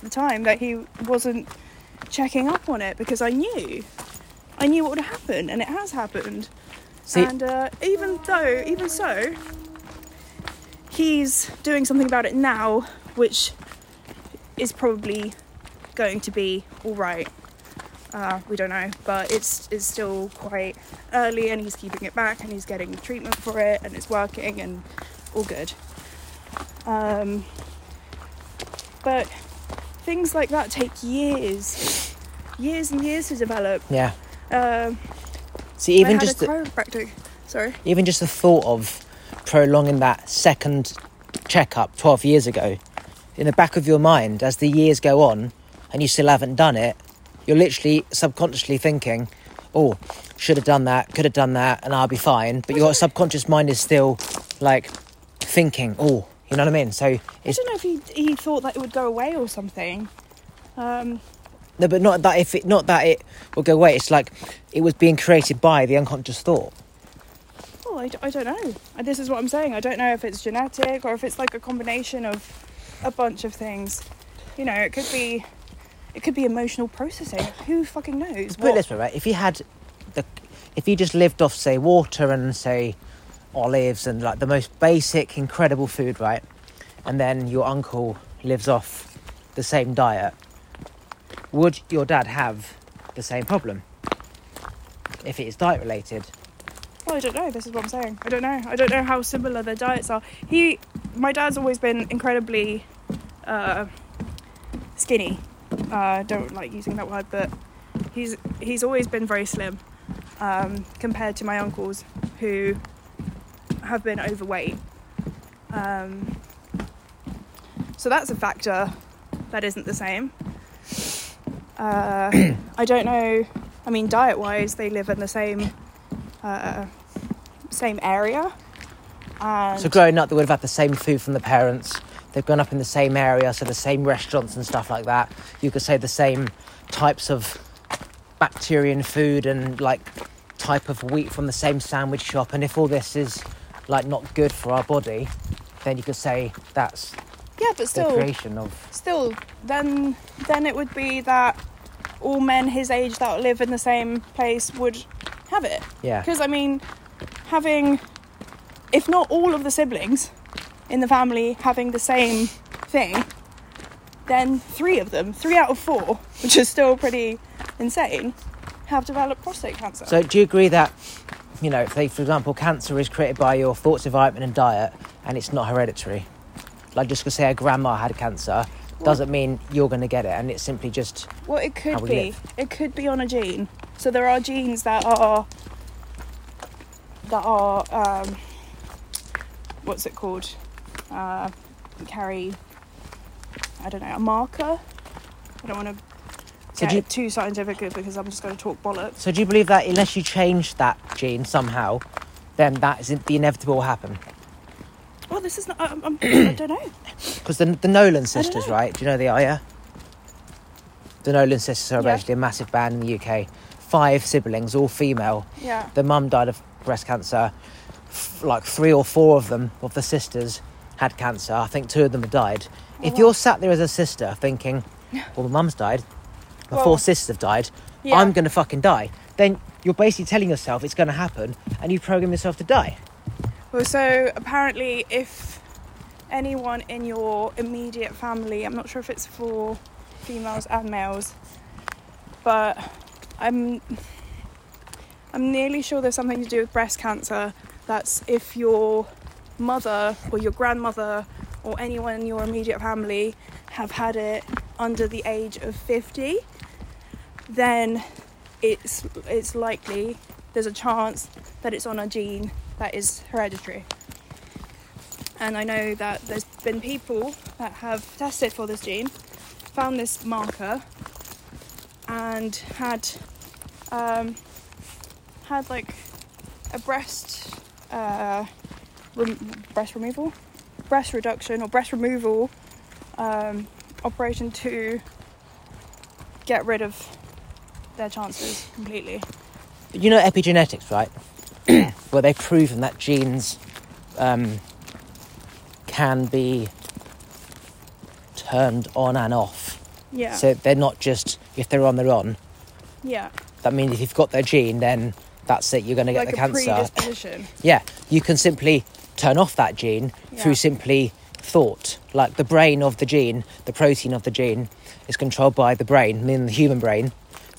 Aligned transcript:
the 0.00 0.10
time 0.10 0.42
that 0.44 0.58
he 0.58 0.84
wasn't 1.06 1.48
checking 2.10 2.48
up 2.48 2.68
on 2.68 2.80
it 2.82 2.96
because 2.96 3.20
I 3.20 3.30
knew. 3.30 3.84
I 4.58 4.66
knew 4.66 4.82
what 4.84 4.96
would 4.96 5.04
happen, 5.04 5.50
and 5.50 5.62
it 5.62 5.68
has 5.68 5.92
happened. 5.92 6.48
See, 7.04 7.22
And 7.22 7.42
uh, 7.42 7.70
even 7.82 8.18
though, 8.26 8.64
even 8.66 8.88
so, 8.88 9.34
he's 10.90 11.50
doing 11.62 11.84
something 11.84 12.06
about 12.06 12.26
it 12.26 12.34
now, 12.34 12.80
which 13.14 13.52
is 14.56 14.72
probably 14.72 15.32
going 15.94 16.20
to 16.20 16.30
be 16.30 16.64
all 16.84 16.94
right. 16.94 17.28
Uh, 18.12 18.40
we 18.48 18.56
don't 18.56 18.70
know, 18.70 18.90
but 19.04 19.30
it's 19.30 19.68
it's 19.70 19.84
still 19.84 20.30
quite 20.34 20.76
early, 21.12 21.50
and 21.50 21.60
he's 21.60 21.76
keeping 21.76 22.06
it 22.06 22.14
back, 22.14 22.40
and 22.42 22.52
he's 22.52 22.64
getting 22.64 22.94
treatment 22.96 23.36
for 23.36 23.60
it, 23.60 23.80
and 23.84 23.94
it's 23.94 24.08
working, 24.08 24.60
and 24.60 24.82
all 25.34 25.44
good. 25.44 25.72
Um, 26.86 27.44
but 29.04 29.30
things 30.08 30.34
like 30.34 30.48
that 30.48 30.70
take 30.70 30.90
years, 31.02 32.14
years 32.58 32.90
and 32.90 33.04
years 33.04 33.28
to 33.28 33.36
develop. 33.36 33.82
yeah. 33.90 34.12
Um, 34.50 34.98
See, 35.76 35.96
even 36.00 36.18
just 36.18 36.38
the. 36.38 36.46
Sorry. 37.46 37.74
even 37.84 38.06
just 38.06 38.20
the 38.20 38.26
thought 38.26 38.64
of 38.64 39.04
prolonging 39.44 39.98
that 40.00 40.28
second 40.30 40.94
checkup 41.46 41.94
12 41.96 42.24
years 42.24 42.46
ago 42.46 42.78
in 43.36 43.44
the 43.44 43.52
back 43.52 43.76
of 43.76 43.86
your 43.86 43.98
mind 43.98 44.42
as 44.42 44.56
the 44.56 44.68
years 44.68 44.98
go 44.98 45.20
on 45.22 45.52
and 45.92 46.00
you 46.02 46.08
still 46.08 46.28
haven't 46.28 46.56
done 46.56 46.76
it 46.76 46.94
you're 47.46 47.56
literally 47.56 48.04
subconsciously 48.10 48.76
thinking 48.76 49.28
oh 49.74 49.96
should 50.36 50.58
have 50.58 50.66
done 50.66 50.84
that 50.84 51.14
could 51.14 51.24
have 51.24 51.32
done 51.32 51.54
that 51.54 51.82
and 51.84 51.94
i'll 51.94 52.08
be 52.08 52.16
fine 52.16 52.60
but 52.66 52.76
your 52.76 52.92
subconscious 52.92 53.48
mind 53.48 53.70
is 53.70 53.80
still 53.80 54.18
like 54.60 54.90
thinking 55.40 55.96
oh 55.98 56.28
you 56.50 56.56
know 56.56 56.62
what 56.64 56.68
i 56.68 56.72
mean 56.72 56.92
so 56.92 57.06
I 57.06 57.20
don't 57.44 57.66
know 57.66 57.74
if 57.74 57.82
he 57.82 58.00
he 58.14 58.34
thought 58.34 58.62
that 58.62 58.76
it 58.76 58.80
would 58.80 58.92
go 58.92 59.06
away 59.06 59.34
or 59.34 59.48
something. 59.48 60.08
Um, 60.76 61.20
no 61.78 61.88
but 61.88 62.00
not 62.02 62.22
that 62.22 62.38
if 62.38 62.54
it 62.54 62.64
not 62.64 62.86
that 62.86 63.06
it 63.06 63.22
will 63.54 63.62
go 63.62 63.74
away 63.74 63.96
it's 63.96 64.10
like 64.10 64.32
it 64.72 64.82
was 64.82 64.94
being 64.94 65.16
created 65.16 65.60
by 65.60 65.86
the 65.86 65.96
unconscious 65.96 66.40
thought 66.42 66.72
well, 67.84 68.00
I, 68.00 68.08
d- 68.08 68.18
I 68.22 68.30
don't 68.30 68.44
know. 68.44 68.74
This 69.02 69.18
is 69.18 69.30
what 69.30 69.38
I'm 69.38 69.48
saying. 69.48 69.72
I 69.72 69.80
don't 69.80 69.96
know 69.98 70.12
if 70.12 70.22
it's 70.24 70.42
genetic 70.42 71.04
or 71.04 71.14
if 71.14 71.24
it's 71.24 71.38
like 71.38 71.54
a 71.54 71.58
combination 71.58 72.26
of 72.26 73.00
a 73.02 73.10
bunch 73.10 73.44
of 73.44 73.54
things. 73.54 74.02
You 74.56 74.66
know, 74.66 74.74
it 74.74 74.92
could 74.92 75.08
be 75.10 75.44
it 76.14 76.22
could 76.22 76.34
be 76.34 76.44
emotional 76.44 76.88
processing. 76.88 77.44
Who 77.66 77.84
fucking 77.84 78.18
knows? 78.18 78.56
Put 78.56 78.70
it 78.70 78.74
this 78.74 78.90
way, 78.90 78.96
right? 78.96 79.14
If 79.14 79.26
you 79.26 79.34
had 79.34 79.62
the, 80.14 80.24
if 80.76 80.86
you 80.86 80.96
just 80.96 81.14
lived 81.14 81.40
off, 81.40 81.54
say, 81.54 81.78
water 81.78 82.30
and 82.30 82.54
say 82.54 82.94
olives 83.64 84.06
and 84.06 84.22
like 84.22 84.38
the 84.38 84.46
most 84.46 84.78
basic, 84.80 85.36
incredible 85.38 85.86
food, 85.86 86.20
right? 86.20 86.42
And 87.04 87.18
then 87.18 87.48
your 87.48 87.66
uncle 87.66 88.16
lives 88.44 88.68
off 88.68 89.18
the 89.54 89.62
same 89.62 89.94
diet, 89.94 90.34
would 91.52 91.80
your 91.90 92.04
dad 92.04 92.26
have 92.26 92.74
the 93.14 93.22
same 93.22 93.44
problem? 93.44 93.82
If 95.24 95.40
it 95.40 95.46
is 95.48 95.56
diet 95.56 95.80
related, 95.80 96.24
Well, 97.06 97.16
I 97.16 97.20
don't 97.20 97.34
know. 97.34 97.50
This 97.50 97.66
is 97.66 97.72
what 97.72 97.84
I'm 97.84 97.90
saying. 97.90 98.18
I 98.22 98.28
don't 98.28 98.42
know. 98.42 98.60
I 98.66 98.76
don't 98.76 98.90
know 98.90 99.02
how 99.02 99.22
similar 99.22 99.62
their 99.62 99.74
diets 99.74 100.10
are. 100.10 100.22
He, 100.48 100.78
my 101.16 101.32
dad's 101.32 101.56
always 101.56 101.78
been 101.78 102.06
incredibly 102.10 102.84
uh, 103.46 103.86
skinny. 104.96 105.38
Uh, 105.90 106.22
don't 106.22 106.52
like 106.52 106.72
using 106.72 106.96
that 106.96 107.10
word, 107.10 107.26
but 107.30 107.50
he's 108.14 108.36
he's 108.60 108.82
always 108.84 109.06
been 109.06 109.26
very 109.26 109.46
slim 109.46 109.78
um, 110.40 110.84
compared 110.98 111.36
to 111.36 111.44
my 111.44 111.58
uncles 111.58 112.04
who 112.40 112.76
have 113.88 114.04
been 114.04 114.20
overweight. 114.20 114.76
Um, 115.72 116.36
so 117.96 118.08
that's 118.08 118.30
a 118.30 118.34
factor 118.34 118.92
that 119.50 119.64
isn't 119.64 119.86
the 119.86 119.94
same. 119.94 120.32
Uh, 121.76 122.30
I 122.76 122.84
don't 122.84 123.04
know. 123.04 123.46
I 123.86 123.90
mean, 123.90 124.08
diet-wise, 124.08 124.74
they 124.74 124.90
live 124.90 125.08
in 125.08 125.18
the 125.18 125.28
same 125.28 125.70
uh, 126.42 126.86
same 127.70 127.98
area. 128.02 128.52
So 129.40 129.88
growing 129.88 130.18
up, 130.18 130.28
they 130.28 130.34
would 130.34 130.42
have 130.42 130.48
had 130.48 130.60
the 130.62 130.68
same 130.68 130.94
food 130.94 131.22
from 131.22 131.34
the 131.34 131.40
parents. 131.40 132.00
They've 132.32 132.44
grown 132.44 132.60
up 132.60 132.72
in 132.72 132.78
the 132.78 132.84
same 132.84 133.16
area, 133.16 133.52
so 133.52 133.64
the 133.64 133.74
same 133.74 134.04
restaurants 134.04 134.56
and 134.56 134.66
stuff 134.66 134.90
like 134.90 135.04
that. 135.04 135.30
You 135.60 135.70
could 135.70 135.82
say 135.82 135.96
the 135.96 136.08
same 136.08 136.48
types 136.90 137.30
of 137.30 137.58
bacterian 138.40 139.04
food 139.04 139.46
and 139.46 139.80
like 139.80 140.00
type 140.58 140.88
of 140.88 141.02
wheat 141.04 141.30
from 141.32 141.46
the 141.46 141.52
same 141.52 141.80
sandwich 141.80 142.22
shop. 142.22 142.52
And 142.52 142.62
if 142.64 142.76
all 142.76 142.88
this 142.88 143.16
is 143.16 143.42
like 143.88 144.06
not 144.06 144.34
good 144.34 144.52
for 144.52 144.72
our 144.72 144.84
body, 144.84 145.28
then 145.84 145.96
you 145.96 146.02
could 146.02 146.16
say 146.16 146.52
that's 146.74 147.12
yeah, 147.60 147.68
but 147.68 147.78
the 147.78 147.86
still, 147.86 148.12
creation 148.12 148.56
of. 148.58 148.88
still, 148.90 149.34
then 149.64 150.16
then 150.46 150.66
it 150.66 150.76
would 150.76 150.94
be 150.94 151.20
that 151.22 151.58
all 152.20 152.40
men 152.40 152.68
his 152.68 152.90
age 152.90 153.18
that 153.18 153.40
live 153.40 153.60
in 153.60 153.70
the 153.70 153.78
same 153.78 154.20
place 154.34 154.72
would 154.74 155.04
have 155.50 155.64
it. 155.64 155.82
Yeah. 156.02 156.20
Because 156.20 156.40
I 156.40 156.46
mean, 156.46 156.80
having, 157.46 157.98
if 158.92 159.08
not 159.08 159.30
all 159.30 159.54
of 159.54 159.64
the 159.64 159.70
siblings 159.70 160.30
in 160.90 161.00
the 161.00 161.08
family 161.08 161.54
having 161.60 161.90
the 161.92 161.98
same 161.98 162.46
thing, 162.46 163.24
then 164.26 164.58
three 164.58 164.98
of 164.98 165.10
them, 165.10 165.32
three 165.32 165.56
out 165.56 165.70
of 165.70 165.78
four, 165.78 166.18
which 166.42 166.56
is 166.56 166.68
still 166.68 166.96
pretty 166.96 167.38
insane, 167.78 168.34
have 168.86 169.04
developed 169.04 169.42
prostate 169.42 169.76
cancer. 169.76 170.04
So 170.06 170.22
do 170.22 170.38
you 170.38 170.44
agree 170.44 170.68
that, 170.68 170.92
you 171.60 171.70
know, 171.70 171.86
say 171.86 172.08
for 172.08 172.22
example, 172.22 172.54
cancer 172.54 172.98
is 172.98 173.08
created 173.08 173.38
by 173.38 173.54
your 173.54 173.74
thoughts, 173.74 174.06
of 174.06 174.10
environment, 174.10 174.44
and 174.44 174.54
diet, 174.54 174.92
and 175.24 175.36
it's 175.36 175.52
not 175.52 175.68
hereditary? 175.68 176.26
Like 176.94 177.08
just 177.08 177.22
because 177.22 177.34
say 177.34 177.50
a 177.50 177.54
grandma 177.54 177.96
had 177.96 178.16
cancer 178.16 178.64
doesn't 179.04 179.30
mean 179.30 179.60
you're 179.72 179.88
going 179.88 180.00
to 180.00 180.08
get 180.08 180.24
it, 180.24 180.30
and 180.30 180.50
it's 180.50 180.62
simply 180.62 180.90
just 180.90 181.28
Well, 181.46 181.58
it 181.58 181.74
could 181.74 182.00
we 182.00 182.08
be. 182.08 182.14
live. 182.16 182.40
It 182.56 182.70
could 182.70 182.94
be 182.94 183.06
on 183.06 183.20
a 183.20 183.26
gene. 183.26 183.68
So 183.96 184.10
there 184.10 184.28
are 184.28 184.40
genes 184.40 184.82
that 184.84 185.04
are 185.04 185.46
that 187.24 187.44
are 187.44 187.84
um, 187.92 188.36
what's 189.84 190.06
it 190.06 190.14
called? 190.14 190.54
Uh, 191.10 191.50
carry. 192.06 192.54
I 193.84 193.88
don't 193.88 194.00
know 194.00 194.14
a 194.14 194.18
marker. 194.18 194.78
I 195.62 195.66
don't 195.66 195.84
want 195.84 195.96
to 195.98 196.04
So 196.78 196.86
get 196.86 196.90
do 196.90 196.96
you- 196.96 197.02
too 197.02 197.30
scientific 197.30 197.78
because 197.94 198.16
I'm 198.16 198.24
just 198.26 198.42
going 198.42 198.56
to 198.56 198.60
talk 198.62 198.82
bollocks. 198.82 199.16
So 199.18 199.30
do 199.32 199.40
you 199.40 199.46
believe 199.46 199.66
that 199.66 199.86
unless 199.86 200.16
you 200.16 200.22
change 200.22 200.74
that 200.76 200.98
gene 201.16 201.44
somehow, 201.44 202.00
then 202.56 202.74
that 202.74 203.00
is 203.00 203.08
the 203.08 203.36
inevitable 203.36 203.76
will 203.76 203.82
happen? 203.82 204.18
Well, 205.30 205.40
this 205.40 205.58
is 205.58 205.68
not. 205.68 205.80
I'm, 205.80 206.02
I'm, 206.04 206.18
I 206.22 206.52
don't 206.54 206.68
know. 206.68 206.90
Because 207.34 207.58
the, 207.58 207.66
the 207.66 207.88
Nolan 207.88 208.26
sisters, 208.26 208.66
right? 208.68 208.94
Do 208.94 209.04
you 209.04 209.10
know 209.10 209.16
they 209.16 209.28
are? 209.28 209.40
Yeah. 209.40 209.58
The 211.24 211.32
Nolan 211.32 211.58
sisters 211.58 211.92
are 211.92 212.02
Yeah. 212.02 212.14
basically 212.14 212.34
a 212.34 212.36
massive 212.36 212.70
band 212.72 212.94
in 212.94 213.00
the 213.00 213.18
UK. 213.18 213.48
Five 213.78 214.24
siblings, 214.24 214.74
all 214.74 214.88
female. 214.88 215.46
Yeah. 215.60 215.88
The 215.94 216.02
mum 216.02 216.28
died 216.28 216.48
of 216.48 216.62
breast 216.84 217.06
cancer. 217.06 217.52
F- 218.08 218.42
like 218.42 218.64
three 218.64 218.92
or 218.92 219.04
four 219.04 219.36
of 219.36 219.48
them, 219.48 219.70
of 219.82 219.94
the 219.94 220.02
sisters, 220.02 220.62
had 220.96 221.16
cancer. 221.16 221.52
I 221.54 221.66
think 221.66 221.88
two 221.88 222.04
of 222.04 222.12
them 222.12 222.22
have 222.22 222.30
died. 222.30 222.66
Oh, 222.70 223.06
if 223.06 223.14
Oh, 223.14 223.18
you're 223.18 223.34
sat 223.34 223.60
there 223.60 223.70
as 223.70 223.80
a 223.80 223.88
sister 223.88 224.34
thinking, 224.40 224.82
well, 225.36 225.48
my 225.48 225.48
mum's 225.48 225.74
died, 225.74 226.02
my 226.70 226.76
Well, 226.76 226.84
four 226.84 226.98
sisters 226.98 227.28
have 227.28 227.38
died, 227.38 227.70
Yeah. 228.02 228.16
I'm 228.16 228.32
going 228.32 228.44
to 228.44 228.50
fucking 228.50 228.80
die, 228.80 229.10
then 229.36 229.60
you're 229.84 229.94
basically 229.94 230.24
telling 230.26 230.50
yourself 230.50 230.84
it's 230.84 230.94
going 230.94 231.06
to 231.06 231.12
happen 231.12 231.56
and 231.80 231.92
you 231.92 232.00
program 232.00 232.30
yourself 232.30 232.56
to 232.58 232.64
die. 232.64 232.98
Well, 233.72 233.84
so 233.84 234.30
apparently, 234.34 235.04
if 235.10 235.60
anyone 236.30 236.82
in 236.88 237.04
your 237.04 237.52
immediate 237.56 238.14
family, 238.14 238.64
I'm 238.64 238.74
not 238.74 238.88
sure 238.88 239.00
if 239.00 239.10
it's 239.10 239.26
for 239.26 239.78
females 240.22 240.66
and 240.66 240.90
males, 240.90 241.34
but 242.44 242.78
I'm 243.38 243.80
I'm 245.32 245.52
nearly 245.52 245.82
sure 245.82 246.00
there's 246.00 246.14
something 246.14 246.42
to 246.42 246.48
do 246.48 246.60
with 246.60 246.72
breast 246.72 246.98
cancer. 246.98 247.52
That's 247.86 248.22
if 248.26 248.56
your 248.56 249.06
mother 249.58 250.16
or 250.32 250.38
your 250.38 250.52
grandmother 250.52 251.26
or 251.62 251.78
anyone 251.78 252.14
in 252.20 252.26
your 252.26 252.42
immediate 252.42 252.80
family 252.80 253.34
have 253.72 253.92
had 253.92 254.16
it 254.16 254.44
under 254.78 255.06
the 255.06 255.22
age 255.26 255.56
of 255.58 255.76
50, 255.76 256.38
then 257.48 258.02
it's 258.62 259.04
it's 259.26 259.54
likely 259.54 260.16
there's 260.52 260.66
a 260.66 260.72
chance 260.72 261.28
that 261.62 261.72
it's 261.72 261.86
on 261.86 261.98
a 261.98 262.06
gene 262.06 262.50
that 262.78 262.94
is 262.94 263.20
hereditary. 263.30 263.84
And 265.40 265.56
I 265.56 265.64
know 265.64 265.94
that 265.94 266.20
there's 266.22 266.44
been 266.64 266.80
people 266.80 267.34
that 267.58 267.72
have 267.74 268.16
tested 268.16 268.52
for 268.52 268.66
this 268.66 268.80
gene, 268.80 269.06
found 269.06 269.98
this 269.98 270.24
marker, 270.24 270.82
and 272.08 272.56
had 272.56 273.08
um, 273.92 274.34
had 275.44 275.70
like 275.70 275.94
a 276.74 276.78
breast 276.80 277.54
uh, 277.90 278.46
breast 279.74 279.94
removal, 279.94 280.32
breast 280.88 281.12
reduction 281.12 281.62
or 281.62 281.68
breast 281.68 281.92
removal 281.92 282.50
um, 283.16 283.68
operation 284.04 284.50
to 284.50 285.00
get 286.46 286.64
rid 286.66 286.82
of 286.82 287.17
their 287.98 288.08
chances 288.08 288.66
completely. 288.74 289.20
But 289.92 290.02
you 290.02 290.08
know 290.10 290.20
epigenetics, 290.20 290.90
right? 290.90 291.08
Where 292.10 292.22
they've 292.22 292.36
proven 292.38 292.80
that 292.80 292.96
genes 292.98 293.58
um, 294.16 294.58
can 295.86 296.24
be 296.26 296.68
turned 298.36 298.88
on 298.94 299.16
and 299.16 299.34
off 299.34 299.78
Yeah. 300.12 300.34
So 300.34 300.54
they're 300.54 300.74
not 300.74 300.98
just 301.00 301.38
if 301.56 301.68
they're 301.68 301.84
on, 301.84 301.96
they're 301.96 302.10
on. 302.12 302.36
yeah. 303.02 303.28
That 303.62 303.72
means 303.74 303.92
if 303.92 304.00
you've 304.00 304.14
got 304.14 304.30
their 304.30 304.42
gene, 304.42 304.78
then 304.78 305.14
that's 305.46 305.72
it. 305.74 305.82
You're 305.84 305.96
going 305.96 306.06
to 306.06 306.12
get 306.12 306.26
Like 306.26 306.30
the 306.30 306.62
cancer. 306.62 307.44
Yeah, 307.62 307.82
you 308.08 308.20
can 308.20 308.36
simply 308.36 308.84
turn 309.16 309.36
off 309.36 309.56
that 309.56 309.74
gene 309.74 310.12
Yeah. 310.32 310.42
through 310.42 310.54
simply 310.54 311.12
thought. 311.34 311.98
Like 312.14 312.36
the 312.36 312.44
brain 312.44 312.82
of 312.82 312.98
the 312.98 313.06
gene, 313.06 313.42
the 313.64 313.72
protein 313.72 314.12
of 314.12 314.22
the 314.22 314.30
gene, 314.30 314.68
is 315.08 315.16
controlled 315.16 315.54
by 315.56 315.74
the 315.74 315.84
brain, 315.84 316.24
meaning 316.24 316.46
the 316.46 316.52
human 316.52 316.78
brain, 316.78 317.10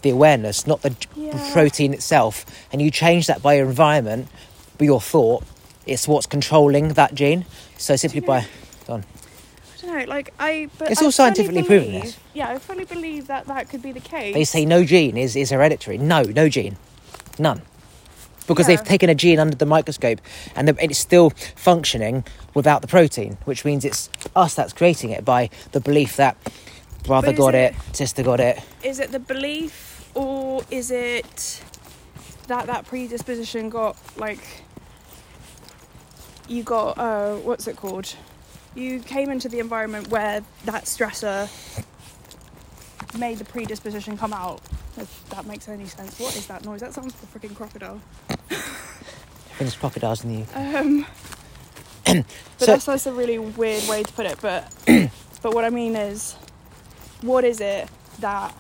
the 0.02 0.10
awareness, 0.10 0.66
not 0.68 0.82
the 0.82 0.96
Yeah. 1.16 1.52
protein 1.54 1.94
itself. 1.94 2.46
And 2.72 2.82
you 2.82 2.92
change 2.92 3.28
that 3.28 3.42
by 3.42 3.56
your 3.56 3.68
environment, 3.68 4.28
by 4.78 4.86
your 4.86 5.02
thought. 5.02 5.44
It's 5.86 6.08
what's 6.08 6.28
controlling 6.28 6.90
that 6.90 7.14
gene. 7.16 7.46
So 7.78 7.96
simply 7.96 8.20
by, 8.22 8.46
go 8.88 8.94
on. 8.94 9.04
I 9.78 9.82
don't 9.82 9.98
know, 10.00 10.06
like 10.06 10.34
I. 10.40 10.70
But 10.78 10.92
It's 10.92 11.02
I 11.02 11.06
all 11.06 11.12
scientifically 11.12 11.64
proven, 11.64 11.94
this. 11.94 12.18
Yeah, 12.34 12.50
I 12.50 12.60
fully 12.60 12.86
believe 12.86 13.28
that 13.28 13.48
that 13.48 13.70
could 13.70 13.82
be 13.82 13.92
the 13.92 14.00
case. 14.02 14.34
They 14.36 14.44
say 14.44 14.66
no 14.66 14.84
gene 14.84 15.18
is, 15.18 15.36
is 15.36 15.50
hereditary. 15.50 15.98
No, 15.98 16.22
no 16.22 16.48
gene. 16.50 16.78
None. 17.40 17.62
Because 18.46 18.68
Yeah. 18.68 18.76
they've 18.76 18.86
taken 18.86 19.10
a 19.10 19.16
gene 19.16 19.40
under 19.40 19.56
the 19.56 19.66
microscope 19.66 20.20
and, 20.56 20.68
the, 20.68 20.84
it's 20.84 20.98
still 21.00 21.32
functioning 21.56 22.24
without 22.54 22.82
the 22.82 22.88
protein, 22.88 23.38
which 23.46 23.64
means 23.64 23.86
it's 23.86 24.10
us 24.36 24.54
that's 24.56 24.74
creating 24.74 25.12
it 25.12 25.24
by 25.24 25.50
the 25.72 25.80
belief 25.80 26.16
that 26.18 26.36
brother 27.04 27.32
got 27.32 27.56
it- 27.56 27.74
it, 27.90 27.96
sister 27.96 28.22
got 28.24 28.40
it. 28.40 28.60
Is 28.84 29.00
it 29.00 29.12
the 29.12 29.20
belief, 29.20 29.89
or 30.16 30.64
is 30.72 30.92
it 30.92 31.64
that 32.48 32.66
that 32.68 32.86
predisposition 32.86 33.70
got 33.70 33.96
like 34.18 34.64
you 36.48 36.64
got 36.64 36.98
uh, 36.98 37.36
what's 37.36 37.68
it 37.68 37.76
called? 37.76 38.16
You 38.76 39.00
came 39.00 39.30
into 39.30 39.50
the 39.50 39.60
environment 39.60 40.10
where 40.10 40.42
that 40.66 40.86
stressor 40.86 41.48
made 43.18 43.38
the 43.40 43.46
predisposition 43.46 44.18
come 44.18 44.34
out. 44.34 44.62
If 44.98 45.30
that 45.30 45.46
makes 45.46 45.68
any 45.70 45.86
sense. 45.86 46.20
What 46.20 46.36
is 46.36 46.48
that 46.48 46.66
noise? 46.66 46.82
That 46.82 46.94
sounds 46.94 47.14
like 47.16 47.24
a 47.44 47.48
freaking 47.48 47.56
crocodile. 47.56 48.02
There's 49.58 49.76
crocodiles 49.76 50.24
in 50.24 50.44
the 50.46 50.60
Um, 50.60 51.06
but 52.06 52.26
So- 52.58 52.66
that's, 52.66 52.86
that's 52.86 53.06
a 53.08 53.14
really 53.14 53.40
weird 53.40 53.88
way 53.88 54.04
to 54.04 54.14
put 54.14 54.26
it. 54.26 54.40
But 54.42 54.72
but 55.42 55.54
what 55.54 55.64
I 55.66 55.70
mean 55.70 55.96
is, 55.96 56.34
what 57.22 57.44
is 57.44 57.62
it 57.62 57.88
that 58.20 58.54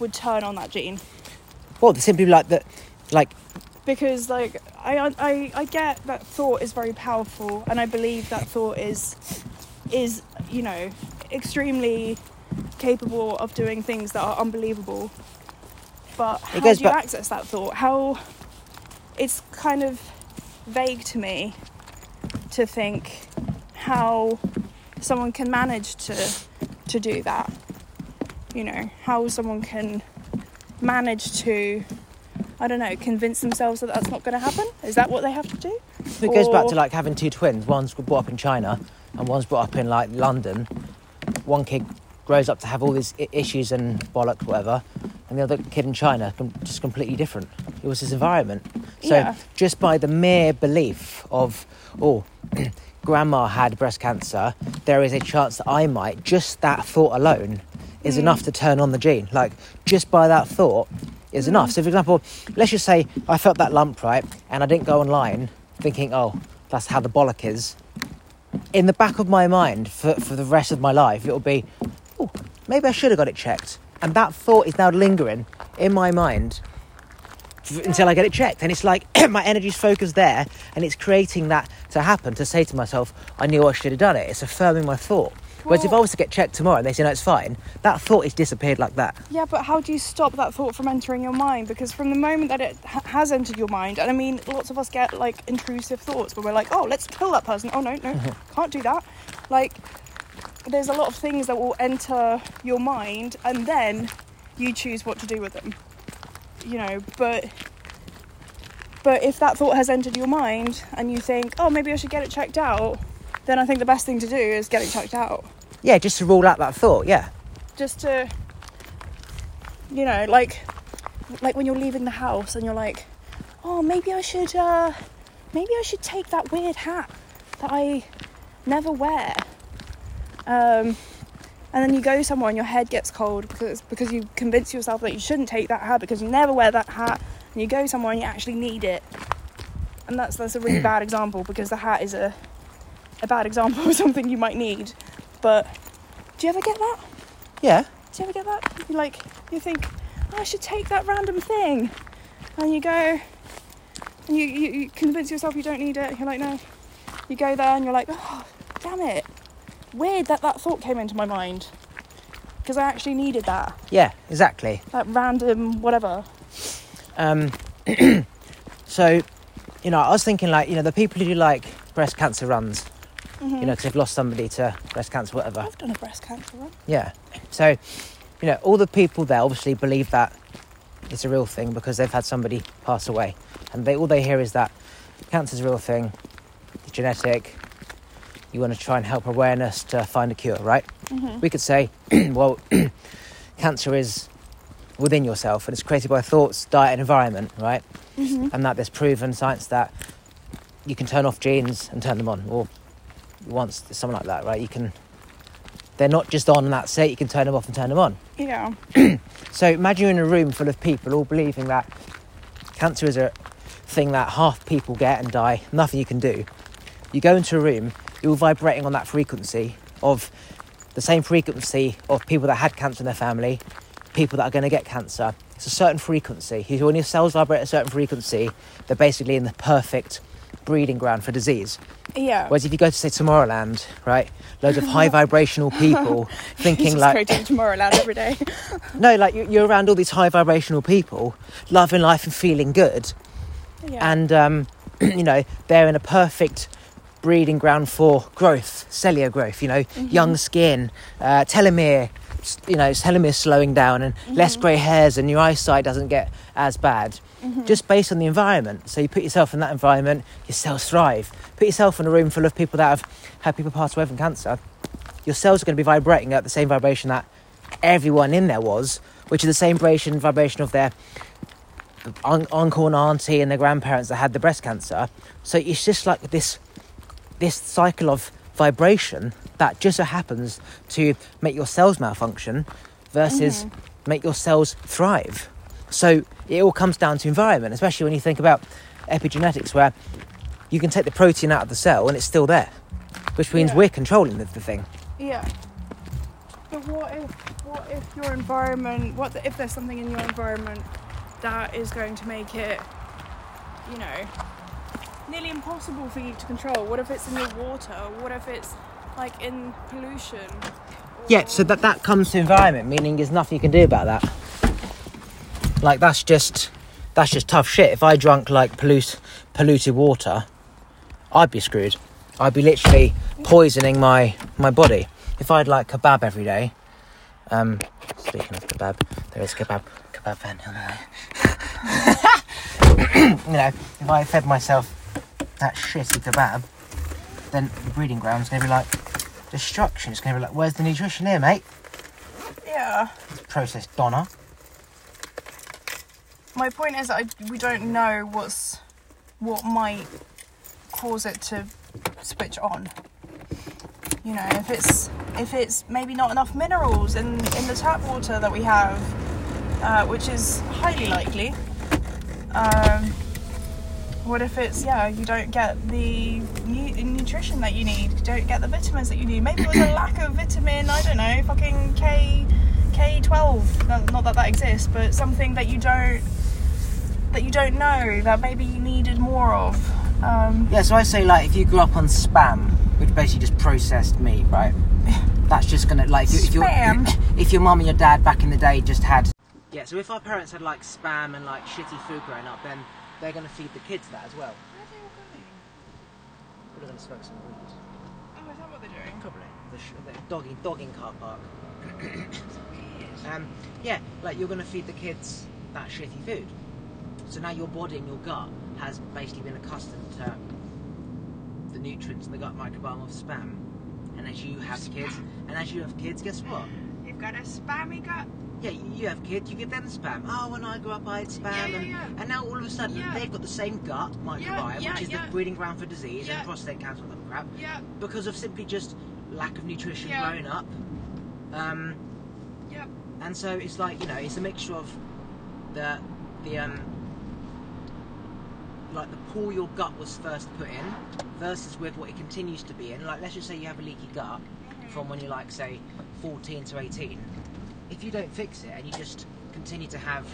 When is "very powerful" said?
6.72-7.64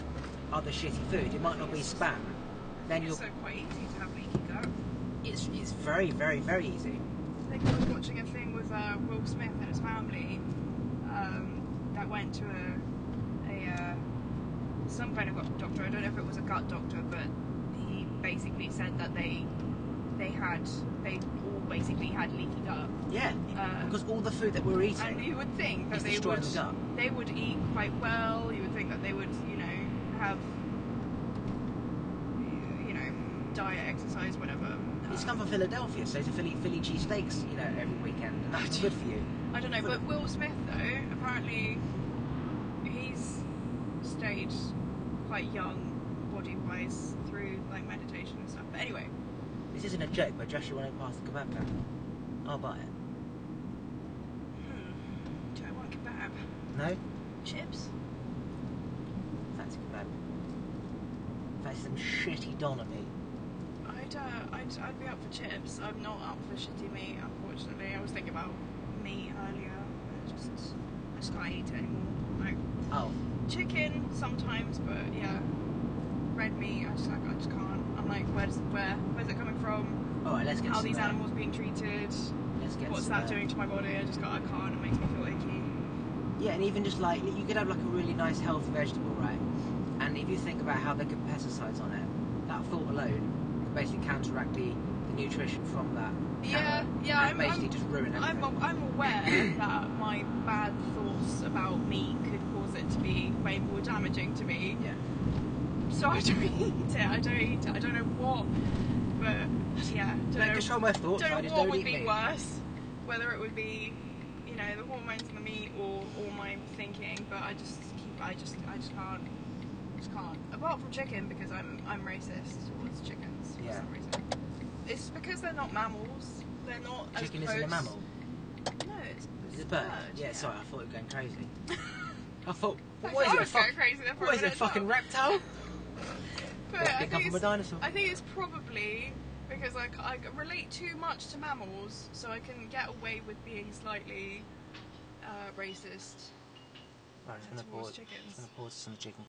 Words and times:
other 0.53 0.71
shitty 0.71 0.97
food, 1.09 1.33
it 1.33 1.41
might 1.41 1.59
not 1.59 1.71
be 1.71 1.79
spam. 1.79 2.15
Then 2.87 3.01
you're 3.03 3.11
It's 3.11 3.19
so 3.19 3.25
quite 3.41 3.55
easy 3.55 3.87
to 3.95 3.99
have 4.01 4.15
leaky 4.15 4.53
gut. 4.53 4.65
it's 5.23 5.49
it's 5.53 5.71
very 5.71 6.11
very 6.11 6.39
very 6.39 6.67
easy. 6.67 6.99
I 7.47 7.51
think 7.57 7.65
I 7.65 7.77
was 7.77 7.85
watching 7.85 8.19
a 8.19 8.23
thing 8.25 8.53
with 8.53 8.71
uh, 8.71 8.95
Will 9.09 9.25
Smith 9.25 9.51
and 9.59 9.65
his 9.69 9.79
family 9.79 10.39
um, 11.09 11.61
that 11.95 12.07
went 12.09 12.33
to 12.35 12.43
a, 12.43 13.51
a 13.51 13.71
uh, 13.73 13.95
some 14.87 15.15
kind 15.15 15.29
of 15.29 15.35
doctor. 15.57 15.83
I 15.83 15.89
don't 15.89 16.01
know 16.01 16.07
if 16.07 16.17
it 16.17 16.25
was 16.25 16.37
a 16.37 16.41
gut 16.41 16.67
doctor, 16.67 16.97
but 17.09 17.19
basically 18.27 18.69
said 18.69 18.97
that 18.99 19.13
they 19.15 19.45
they 20.17 20.27
had 20.27 20.59
they 21.03 21.17
all 21.45 21.61
basically 21.69 22.07
had 22.07 22.29
leaky 22.33 22.61
gut. 22.65 22.89
Yeah, 23.09 23.31
Uh, 23.57 23.85
because 23.85 24.03
all 24.09 24.19
the 24.19 24.31
food 24.31 24.51
that 24.53 24.65
we're 24.65 24.81
eating. 24.81 25.07
and 25.07 25.23
you 25.23 25.37
would 25.37 25.53
think 25.55 25.89
that 25.91 26.01
they 26.01 26.19
would 26.19 26.43
the 26.43 26.75
they 26.97 27.09
would 27.09 27.29
eat 27.29 27.57
quite 27.73 27.93
well. 28.01 28.51
You 28.53 28.63
would 28.63 28.73
think 28.73 28.89
that 28.89 29.01
they 29.01 29.13
would, 29.13 29.29
you 29.49 29.55
know, 29.63 29.75
have, 30.19 30.37
you 32.87 32.93
know, 32.93 33.09
diet, 33.53 33.79
exercise, 33.87 34.35
whatever. 34.37 34.75
It's 35.11 35.21
Um, 35.23 35.29
come 35.29 35.37
from 35.39 35.47
Philadelphia, 35.47 36.05
so 36.05 36.19
it's 36.19 36.27
a 36.27 36.31
Philly 36.33 36.55
Philly 36.63 36.81
cheesesteaks, 36.81 37.49
you 37.49 37.55
know, 37.55 37.69
every 37.83 37.99
weekend, 38.07 38.35
and 38.43 38.53
that's 38.53 38.77
good 38.77 38.91
for 38.91 39.07
you. 39.07 39.21
I 39.53 39.61
don't 39.61 39.71
know, 39.71 39.81
but 39.81 40.03
Will 40.03 40.27
Smith 40.27 40.57
though, 40.67 40.97
apparently, 41.15 41.77
he's 42.83 43.39
stayed 44.01 44.51
quite 45.29 45.49
young, 45.53 45.77
body-wise, 46.33 47.15
through 47.29 47.61
like 47.71 47.87
stuff. 47.87 48.06
But 48.77 48.85
anyway, 48.85 49.07
This 49.73 49.85
isn't 49.85 50.01
a 50.03 50.07
joke, 50.07 50.33
but 50.37 50.47
Josh, 50.49 50.69
you 50.69 50.75
want 50.75 50.87
to 50.87 50.93
pass 51.03 51.15
the 51.15 51.31
kebab 51.31 51.47
van? 51.47 51.65
I'll 52.47 52.59
buy 52.59 52.75
it. 52.75 52.85
hmm, 54.67 55.55
do 55.55 55.63
I 55.67 55.71
want 55.71 55.89
kebab? 55.89 56.29
No? 56.77 56.95
Chips? 57.43 57.89
Fancy 59.57 59.79
kebab. 59.79 60.05
Fancy 61.63 61.81
some 61.81 61.95
shitty 61.95 62.57
doner 62.59 62.85
meat. 62.85 63.07
I'd, 63.87 64.15
uh, 64.15 64.55
I'd, 64.55 64.79
I'd 64.79 64.99
be 64.99 65.07
up 65.07 65.17
for 65.23 65.31
chips. 65.33 65.79
I'm 65.81 65.99
not 66.03 66.21
up 66.21 66.37
for 66.47 66.55
shitty 66.55 66.91
meat, 66.93 67.17
unfortunately. 67.19 67.95
I 67.97 67.99
was 68.01 68.11
thinking 68.11 68.29
about 68.29 68.51
meat 69.03 69.31
earlier. 69.49 69.71
I 69.73 70.31
just, 70.31 70.51
I 71.15 71.19
just 71.19 71.33
can't 71.33 71.51
eat 71.51 71.65
it 71.69 71.73
anymore. 71.73 72.05
Like 72.41 72.55
Oh, 72.91 73.11
chicken 73.49 74.07
sometimes, 74.13 74.77
but 74.77 75.11
yeah, 75.19 75.39
red 76.35 76.55
meat. 76.59 76.85
I 76.87 76.91
just 76.95 77.09
like 77.09 77.27
I 77.27 77.33
just 77.33 77.49
can't. 77.49 77.96
Like, 78.07 78.25
where's 78.35 78.55
where 78.71 78.95
where's 79.13 79.27
it 79.29 79.37
coming 79.37 79.57
from? 79.59 80.23
all 80.25 80.33
right. 80.33 80.45
Let's 80.45 80.61
get 80.61 80.71
How 80.71 80.81
these 80.81 80.97
animals 80.97 81.31
being 81.31 81.51
treated? 81.51 82.09
Let's 82.61 82.75
get 82.75 82.89
What's 82.89 83.07
that 83.07 83.27
doing 83.27 83.47
to 83.47 83.55
my 83.57 83.65
body? 83.65 83.95
I 83.97 84.03
just 84.03 84.21
got 84.21 84.31
I 84.33 84.39
can't. 84.47 84.73
It 84.73 84.81
makes 84.81 84.97
me 84.97 85.07
feel 85.15 85.25
icky. 85.27 85.61
Yeah, 86.39 86.51
and 86.53 86.63
even 86.63 86.83
just 86.83 86.99
like 86.99 87.23
you 87.23 87.43
could 87.45 87.57
have 87.57 87.67
like 87.69 87.77
a 87.79 87.89
really 87.89 88.13
nice 88.13 88.39
healthy 88.39 88.69
vegetable, 88.71 89.11
right? 89.15 89.39
And 89.99 90.17
if 90.17 90.29
you 90.29 90.37
think 90.37 90.61
about 90.61 90.77
how 90.77 90.93
they 90.93 91.05
put 91.05 91.25
pesticides 91.27 91.81
on 91.81 91.91
it, 91.91 92.47
that 92.47 92.63
thought 92.65 92.87
alone 92.89 93.61
could 93.63 93.75
basically 93.75 94.05
counteract 94.05 94.53
the, 94.53 94.69
the 95.09 95.13
nutrition 95.21 95.63
from 95.65 95.95
that. 95.95 96.11
Yeah, 96.43 96.85
yeah, 97.03 97.19
And 97.19 97.29
I'm- 97.29 97.37
basically 97.37 97.63
I'm- 97.65 97.71
just 97.73 97.85
ruin 97.87 98.13
everything. 98.15 98.43
I'm 98.43 98.63
I'm 98.63 98.83
aware 98.93 99.23
that 99.57 99.89
my 99.99 100.23
bad 100.45 100.73
thoughts 100.95 101.41
about 101.41 101.79
meat 101.87 102.15
could 102.25 102.39
cause 102.53 102.75
it 102.75 102.89
to 102.91 102.99
be 102.99 103.31
way 103.43 103.59
more 103.59 103.81
damaging 103.81 104.33
to 104.35 104.43
me. 104.43 104.77
yeah. 104.83 104.93
So 105.97 106.09
I 106.09 106.19
don't 106.21 106.43
eat 106.91 106.95
it. 106.95 107.05
I 107.07 107.19
don't 107.19 107.41
eat 107.41 107.65
it. 107.65 107.69
I 107.75 107.79
don't 107.79 107.93
know 107.95 108.03
what, 108.23 108.45
but 109.19 109.85
yeah, 109.95 110.11
don't 110.11 110.31
Don't 110.33 110.47
know. 110.47 110.53
control 110.53 110.79
my 110.79 110.91
thoughts. 110.91 111.23
don't 111.23 111.31
I 111.31 111.35
know 111.35 111.41
just 111.41 111.55
what 111.55 111.61
don't 111.63 111.69
would 111.71 111.83
be 111.85 111.97
meat. 111.97 112.05
worse, 112.07 112.59
whether 113.07 113.31
it 113.31 113.39
would 113.39 113.55
be, 113.55 113.93
you 114.47 114.55
know, 114.55 114.63
the 114.77 114.83
hormones 114.83 115.23
in 115.27 115.33
the 115.35 115.41
meat 115.41 115.71
or, 115.79 116.03
or 116.21 116.31
my 116.37 116.57
thinking. 116.75 117.25
But 117.29 117.41
I 117.41 117.53
just 117.53 117.81
keep, 117.97 118.23
I 118.23 118.33
just, 118.33 118.55
I 118.71 118.77
just 118.77 118.93
can't, 118.95 119.23
just 119.97 120.13
can't. 120.13 120.37
Apart 120.53 120.79
from 120.81 120.91
chicken, 120.91 121.27
because 121.27 121.51
I'm, 121.51 121.81
I'm 121.87 122.01
racist 122.01 122.67
towards 122.77 123.01
chickens 123.01 123.55
for 123.57 123.63
Yeah. 123.63 123.77
some 123.77 123.91
reason. 123.91 124.11
It's 124.87 125.09
because 125.09 125.41
they're 125.41 125.53
not 125.53 125.73
mammals. 125.73 126.43
They're 126.67 126.79
not. 126.79 127.13
Chicken 127.15 127.41
isn't 127.43 127.63
a 127.63 127.67
mammal. 127.67 127.97
No, 128.85 128.93
it's, 129.15 129.27
It's 129.53 129.63
a 129.63 129.65
bird. 129.65 129.81
Yeah, 130.15 130.31
sorry, 130.33 130.55
I 130.59 130.63
thought 130.65 130.81
you 130.81 130.85
were 130.87 130.93
going 130.93 131.07
crazy. 131.09 131.47
I 132.47 132.51
thought, 132.53 132.77
I 133.03 133.07
what 133.07 133.27
is 133.27 133.33
it? 133.33 133.39
I 133.41 133.45
fuck, 133.45 133.61
going 133.63 133.75
crazy 133.75 134.03
there 134.03 134.13
a 134.29 134.33
it? 134.45 134.53
A 134.53 134.55
fucking 134.55 134.87
reptile? 134.87 135.39
But 136.71 136.81
I 136.81 137.05
think, 137.05 137.13
a 137.13 137.27
it's, 137.27 137.39
dinosaur. 137.39 137.79
I 137.81 137.91
think 137.91 138.11
it's 138.11 138.23
probably 138.33 139.13
because 139.49 139.73
like 139.73 139.97
I 139.99 140.17
relate 140.35 140.69
too 140.71 140.95
much 140.97 141.27
to 141.27 141.37
mammals, 141.37 142.09
so 142.13 142.29
I 142.29 142.39
can 142.39 142.67
get 142.69 142.89
away 142.89 143.21
with 143.27 143.43
being 143.45 143.71
slightly 143.71 144.43
uh, 145.23 145.51
racist. 145.57 146.31
Right, 147.27 147.35
I'm 147.51 147.57
Towards 147.57 147.63
gonna 147.63 147.83
pause. 147.83 147.91
chickens. 147.91 148.33
I'm 148.37 148.43
gonna 148.43 148.47
pause 148.57 148.73
some 148.73 148.97
chicken 148.97 149.25